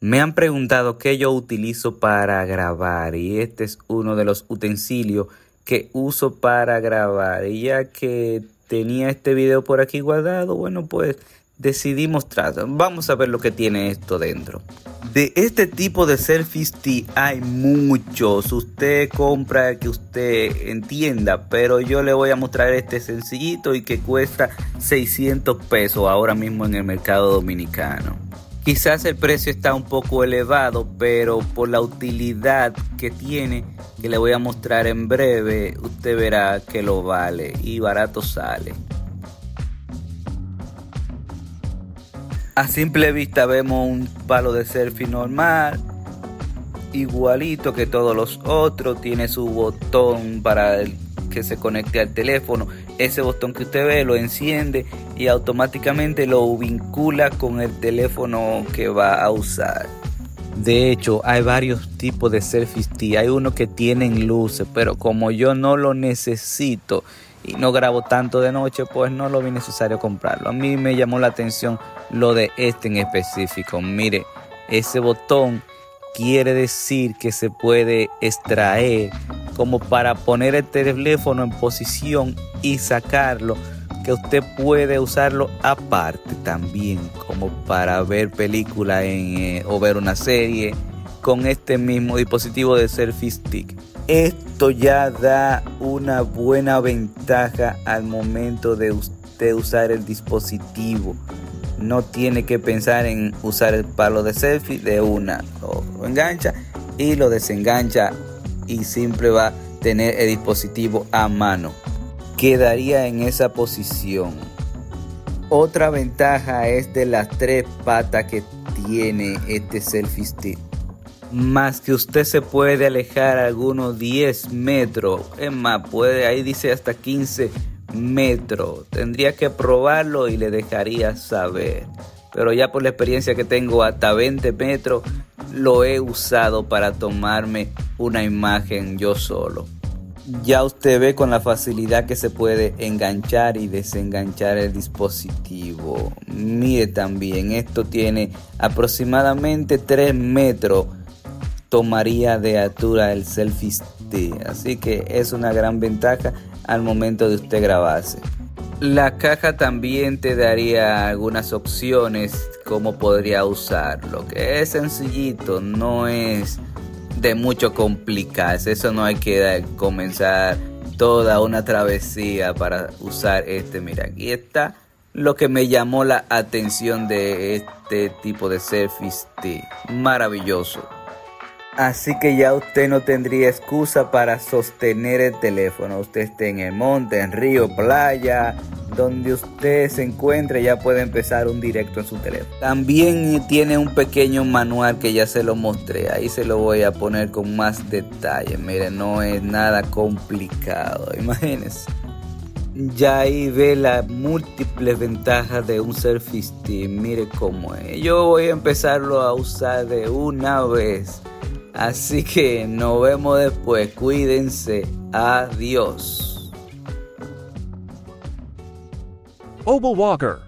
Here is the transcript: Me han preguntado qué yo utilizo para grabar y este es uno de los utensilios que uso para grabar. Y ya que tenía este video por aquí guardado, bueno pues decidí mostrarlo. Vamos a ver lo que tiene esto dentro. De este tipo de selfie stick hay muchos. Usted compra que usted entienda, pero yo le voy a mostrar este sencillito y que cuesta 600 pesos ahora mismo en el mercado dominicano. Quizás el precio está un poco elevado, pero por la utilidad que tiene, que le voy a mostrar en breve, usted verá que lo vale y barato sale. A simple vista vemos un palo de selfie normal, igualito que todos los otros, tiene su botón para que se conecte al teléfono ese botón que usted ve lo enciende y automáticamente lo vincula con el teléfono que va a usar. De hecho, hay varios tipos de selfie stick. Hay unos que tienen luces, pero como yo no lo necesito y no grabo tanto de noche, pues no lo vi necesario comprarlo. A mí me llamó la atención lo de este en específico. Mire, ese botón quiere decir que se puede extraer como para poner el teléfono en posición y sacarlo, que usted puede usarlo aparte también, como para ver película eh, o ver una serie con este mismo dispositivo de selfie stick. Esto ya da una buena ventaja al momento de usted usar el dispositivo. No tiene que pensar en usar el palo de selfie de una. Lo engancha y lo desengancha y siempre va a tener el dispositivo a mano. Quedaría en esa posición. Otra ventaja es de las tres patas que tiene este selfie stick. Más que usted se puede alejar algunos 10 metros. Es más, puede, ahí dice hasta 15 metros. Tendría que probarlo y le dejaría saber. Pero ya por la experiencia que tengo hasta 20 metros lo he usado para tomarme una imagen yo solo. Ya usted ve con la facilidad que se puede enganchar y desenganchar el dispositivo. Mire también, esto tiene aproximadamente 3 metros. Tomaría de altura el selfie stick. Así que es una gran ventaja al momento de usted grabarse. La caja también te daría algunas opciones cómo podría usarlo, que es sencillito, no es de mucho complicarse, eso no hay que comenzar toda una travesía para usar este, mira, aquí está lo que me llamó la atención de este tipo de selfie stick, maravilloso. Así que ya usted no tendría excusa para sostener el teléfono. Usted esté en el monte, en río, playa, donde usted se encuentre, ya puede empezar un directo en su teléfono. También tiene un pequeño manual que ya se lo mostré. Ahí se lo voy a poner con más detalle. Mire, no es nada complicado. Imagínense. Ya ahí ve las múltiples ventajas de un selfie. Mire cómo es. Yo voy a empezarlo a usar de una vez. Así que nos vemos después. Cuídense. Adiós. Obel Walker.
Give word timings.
Me 0.00 0.20
han 0.20 0.34
preguntado 0.34 0.98
qué 0.98 1.16
yo 1.16 1.32
utilizo 1.32 1.96
para 1.96 2.44
grabar 2.44 3.14
y 3.14 3.40
este 3.40 3.64
es 3.64 3.78
uno 3.86 4.14
de 4.14 4.26
los 4.26 4.44
utensilios 4.48 5.28
que 5.64 5.88
uso 5.94 6.34
para 6.34 6.80
grabar. 6.80 7.46
Y 7.46 7.62
ya 7.62 7.84
que 7.86 8.42
tenía 8.68 9.08
este 9.08 9.32
video 9.32 9.64
por 9.64 9.80
aquí 9.80 10.00
guardado, 10.00 10.54
bueno 10.54 10.84
pues 10.84 11.16
decidí 11.56 12.08
mostrarlo. 12.08 12.66
Vamos 12.68 13.08
a 13.08 13.14
ver 13.14 13.30
lo 13.30 13.38
que 13.38 13.50
tiene 13.50 13.88
esto 13.88 14.18
dentro. 14.18 14.60
De 15.14 15.32
este 15.34 15.66
tipo 15.66 16.04
de 16.04 16.18
selfie 16.18 16.66
stick 16.66 17.08
hay 17.14 17.40
muchos. 17.40 18.52
Usted 18.52 19.08
compra 19.08 19.78
que 19.78 19.88
usted 19.88 20.68
entienda, 20.68 21.48
pero 21.48 21.80
yo 21.80 22.02
le 22.02 22.12
voy 22.12 22.28
a 22.28 22.36
mostrar 22.36 22.74
este 22.74 23.00
sencillito 23.00 23.74
y 23.74 23.80
que 23.80 23.98
cuesta 24.00 24.50
600 24.78 25.64
pesos 25.64 26.06
ahora 26.06 26.34
mismo 26.34 26.66
en 26.66 26.74
el 26.74 26.84
mercado 26.84 27.32
dominicano. 27.32 28.25
Quizás 28.66 29.04
el 29.04 29.14
precio 29.14 29.52
está 29.52 29.74
un 29.74 29.84
poco 29.84 30.24
elevado, 30.24 30.88
pero 30.98 31.38
por 31.38 31.68
la 31.68 31.80
utilidad 31.80 32.74
que 32.98 33.12
tiene, 33.12 33.64
que 34.02 34.08
le 34.08 34.18
voy 34.18 34.32
a 34.32 34.40
mostrar 34.40 34.88
en 34.88 35.06
breve, 35.06 35.76
usted 35.80 36.16
verá 36.16 36.58
que 36.58 36.82
lo 36.82 37.04
vale 37.04 37.52
y 37.62 37.78
barato 37.78 38.22
sale. 38.22 38.74
A 42.56 42.66
simple 42.66 43.12
vista 43.12 43.46
vemos 43.46 43.88
un 43.88 44.08
palo 44.26 44.52
de 44.52 44.64
selfie 44.64 45.06
normal, 45.06 45.80
igualito 46.92 47.72
que 47.72 47.86
todos 47.86 48.16
los 48.16 48.40
otros, 48.42 49.00
tiene 49.00 49.28
su 49.28 49.46
botón 49.46 50.40
para 50.42 50.82
que 51.28 51.42
se 51.42 51.56
conecte 51.56 52.00
al 52.00 52.14
teléfono 52.14 52.68
ese 52.98 53.20
botón 53.20 53.52
que 53.52 53.64
usted 53.64 53.86
ve 53.86 54.04
lo 54.04 54.16
enciende 54.16 54.86
y 55.16 55.28
automáticamente 55.28 56.26
lo 56.26 56.56
vincula 56.56 57.30
con 57.30 57.60
el 57.60 57.78
teléfono 57.78 58.64
que 58.72 58.88
va 58.88 59.22
a 59.22 59.30
usar. 59.30 59.86
De 60.56 60.90
hecho, 60.90 61.20
hay 61.24 61.42
varios 61.42 61.88
tipos 61.98 62.32
de 62.32 62.40
selfie 62.40 62.82
stick. 62.82 63.16
Hay 63.16 63.28
unos 63.28 63.52
que 63.52 63.66
tienen 63.66 64.26
luces, 64.26 64.66
pero 64.72 64.96
como 64.96 65.30
yo 65.30 65.54
no 65.54 65.76
lo 65.76 65.92
necesito 65.92 67.04
y 67.44 67.54
no 67.54 67.72
grabo 67.72 68.02
tanto 68.02 68.40
de 68.40 68.52
noche, 68.52 68.84
pues 68.86 69.12
no 69.12 69.28
lo 69.28 69.42
vi 69.42 69.50
necesario 69.50 69.98
comprarlo. 69.98 70.48
A 70.48 70.52
mí 70.52 70.76
me 70.76 70.96
llamó 70.96 71.18
la 71.18 71.28
atención 71.28 71.78
lo 72.10 72.32
de 72.32 72.50
este 72.56 72.88
en 72.88 72.96
específico. 72.96 73.82
Mire, 73.82 74.24
ese 74.68 74.98
botón 74.98 75.62
quiere 76.14 76.54
decir 76.54 77.14
que 77.20 77.30
se 77.30 77.50
puede 77.50 78.08
extraer 78.22 79.10
como 79.56 79.78
para 79.78 80.14
poner 80.14 80.54
el 80.54 80.64
teléfono 80.64 81.42
en 81.42 81.50
posición 81.50 82.36
y 82.62 82.78
sacarlo, 82.78 83.56
que 84.04 84.12
usted 84.12 84.44
puede 84.56 85.00
usarlo 85.00 85.50
aparte 85.62 86.34
también, 86.44 87.00
como 87.26 87.48
para 87.66 88.02
ver 88.02 88.30
película 88.30 89.04
eh, 89.04 89.64
o 89.66 89.80
ver 89.80 89.96
una 89.96 90.14
serie 90.14 90.74
con 91.22 91.46
este 91.46 91.78
mismo 91.78 92.16
dispositivo 92.16 92.76
de 92.76 92.88
selfie 92.88 93.30
stick. 93.30 93.76
Esto 94.06 94.70
ya 94.70 95.10
da 95.10 95.64
una 95.80 96.20
buena 96.20 96.78
ventaja 96.78 97.76
al 97.84 98.04
momento 98.04 98.76
de 98.76 98.92
usted 98.92 99.52
usar 99.54 99.90
el 99.90 100.04
dispositivo. 100.04 101.16
No 101.78 102.02
tiene 102.02 102.44
que 102.44 102.58
pensar 102.58 103.06
en 103.06 103.34
usar 103.42 103.74
el 103.74 103.84
palo 103.84 104.22
de 104.22 104.34
selfie 104.34 104.78
de 104.78 105.00
una. 105.00 105.42
Lo 105.60 106.06
engancha 106.06 106.54
y 106.96 107.16
lo 107.16 107.28
desengancha 107.28 108.12
y 108.66 108.84
siempre 108.84 109.30
va 109.30 109.48
a 109.48 109.52
tener 109.80 110.18
el 110.18 110.28
dispositivo 110.28 111.06
a 111.12 111.28
mano. 111.28 111.72
Quedaría 112.36 113.06
en 113.06 113.22
esa 113.22 113.52
posición. 113.52 114.34
Otra 115.48 115.90
ventaja 115.90 116.68
es 116.68 116.92
de 116.92 117.06
las 117.06 117.28
tres 117.28 117.64
patas 117.84 118.24
que 118.24 118.42
tiene 118.86 119.38
este 119.46 119.80
selfie 119.80 120.24
stick. 120.24 120.58
Más 121.32 121.80
que 121.80 121.92
usted 121.92 122.24
se 122.24 122.42
puede 122.42 122.86
alejar 122.86 123.38
algunos 123.38 123.98
10 123.98 124.52
metros. 124.52 125.22
Es 125.38 125.52
más, 125.52 125.88
puede, 125.88 126.26
ahí 126.26 126.42
dice 126.42 126.72
hasta 126.72 126.94
15 126.94 127.50
metros. 127.94 128.86
Tendría 128.90 129.34
que 129.34 129.50
probarlo 129.50 130.28
y 130.28 130.36
le 130.36 130.50
dejaría 130.50 131.16
saber. 131.16 131.86
Pero 132.32 132.52
ya 132.52 132.70
por 132.70 132.82
la 132.82 132.90
experiencia 132.90 133.34
que 133.34 133.44
tengo 133.44 133.82
hasta 133.82 134.12
20 134.12 134.52
metros 134.52 135.02
lo 135.56 135.84
he 135.84 136.00
usado 136.00 136.68
para 136.68 136.92
tomarme 136.92 137.68
una 137.98 138.22
imagen 138.22 138.98
yo 138.98 139.14
solo. 139.14 139.66
Ya 140.42 140.64
usted 140.64 141.00
ve 141.00 141.14
con 141.14 141.30
la 141.30 141.40
facilidad 141.40 142.04
que 142.04 142.16
se 142.16 142.30
puede 142.30 142.74
enganchar 142.78 143.56
y 143.56 143.68
desenganchar 143.68 144.58
el 144.58 144.72
dispositivo. 144.72 146.12
Mire 146.26 146.88
también, 146.88 147.52
esto 147.52 147.84
tiene 147.84 148.32
aproximadamente 148.58 149.78
3 149.78 150.14
metros. 150.14 150.86
Tomaría 151.68 152.38
de 152.38 152.58
altura 152.58 153.12
el 153.12 153.24
selfie 153.24 153.70
stick. 153.70 154.46
Así 154.46 154.76
que 154.76 155.04
es 155.08 155.32
una 155.32 155.52
gran 155.52 155.80
ventaja 155.80 156.32
al 156.66 156.82
momento 156.82 157.28
de 157.28 157.36
usted 157.36 157.62
grabarse. 157.62 158.18
La 158.80 159.16
caja 159.16 159.56
también 159.56 160.20
te 160.20 160.36
daría 160.36 161.08
algunas 161.08 161.54
opciones 161.54 162.50
cómo 162.66 162.98
podría 162.98 163.46
usarlo, 163.46 164.28
que 164.28 164.60
es 164.60 164.70
sencillito, 164.70 165.62
no 165.62 166.08
es 166.08 166.58
de 167.16 167.34
mucho 167.34 167.72
complicarse, 167.72 168.72
eso 168.72 168.92
no 168.92 169.02
hay 169.02 169.14
que 169.14 169.64
comenzar 169.76 170.58
toda 170.98 171.40
una 171.40 171.64
travesía 171.64 172.52
para 172.52 172.90
usar 173.00 173.48
este, 173.48 173.80
mira, 173.80 174.06
aquí 174.06 174.30
está 174.30 174.74
lo 175.14 175.34
que 175.34 175.48
me 175.48 175.68
llamó 175.68 176.04
la 176.04 176.26
atención 176.28 177.08
de 177.08 177.56
este 177.56 178.10
tipo 178.22 178.50
de 178.50 178.60
selfie 178.60 179.10
stick, 179.10 179.64
maravilloso. 179.88 180.86
Así 181.76 182.18
que 182.18 182.36
ya 182.36 182.54
usted 182.54 182.88
no 182.88 183.02
tendría 183.02 183.50
excusa 183.50 184.10
para 184.10 184.38
sostener 184.40 185.20
el 185.20 185.38
teléfono. 185.40 185.98
Usted 185.98 186.22
esté 186.22 186.48
en 186.48 186.58
el 186.60 186.72
monte, 186.72 187.20
en 187.20 187.32
río, 187.32 187.68
playa, 187.76 188.56
donde 188.96 189.34
usted 189.34 189.90
se 189.90 190.02
encuentre, 190.02 190.62
ya 190.62 190.78
puede 190.78 191.02
empezar 191.02 191.48
un 191.48 191.60
directo 191.60 192.00
en 192.00 192.06
su 192.06 192.16
teléfono. 192.16 192.50
También 192.60 193.46
tiene 193.46 193.76
un 193.76 193.94
pequeño 193.94 194.42
manual 194.46 194.98
que 194.98 195.12
ya 195.12 195.26
se 195.26 195.42
lo 195.42 195.54
mostré. 195.54 196.10
Ahí 196.10 196.30
se 196.30 196.46
lo 196.46 196.56
voy 196.56 196.82
a 196.82 196.92
poner 196.92 197.30
con 197.30 197.54
más 197.56 197.90
detalle. 197.90 198.56
Mire, 198.56 198.90
no 198.90 199.20
es 199.20 199.42
nada 199.42 199.82
complicado. 199.82 201.12
Imagínense. 201.18 201.90
Ya 202.74 203.20
ahí 203.20 203.50
ve 203.50 203.76
las 203.76 204.08
múltiples 204.08 204.98
ventajas 204.98 205.66
de 205.66 205.80
un 205.80 205.94
selfie. 205.94 206.88
Mire 206.88 207.28
cómo 207.38 207.74
es. 207.74 208.00
Yo 208.00 208.24
voy 208.24 208.46
a 208.46 208.50
empezarlo 208.50 209.20
a 209.20 209.34
usar 209.34 209.86
de 209.86 210.08
una 210.08 210.62
vez. 210.64 211.20
Así 211.76 212.24
que 212.24 212.66
nos 212.66 213.02
vemos 213.02 213.38
después. 213.38 213.92
Cuídense. 213.92 214.88
Adiós. 215.12 216.50
Obel 219.66 219.94
Walker. 219.94 220.45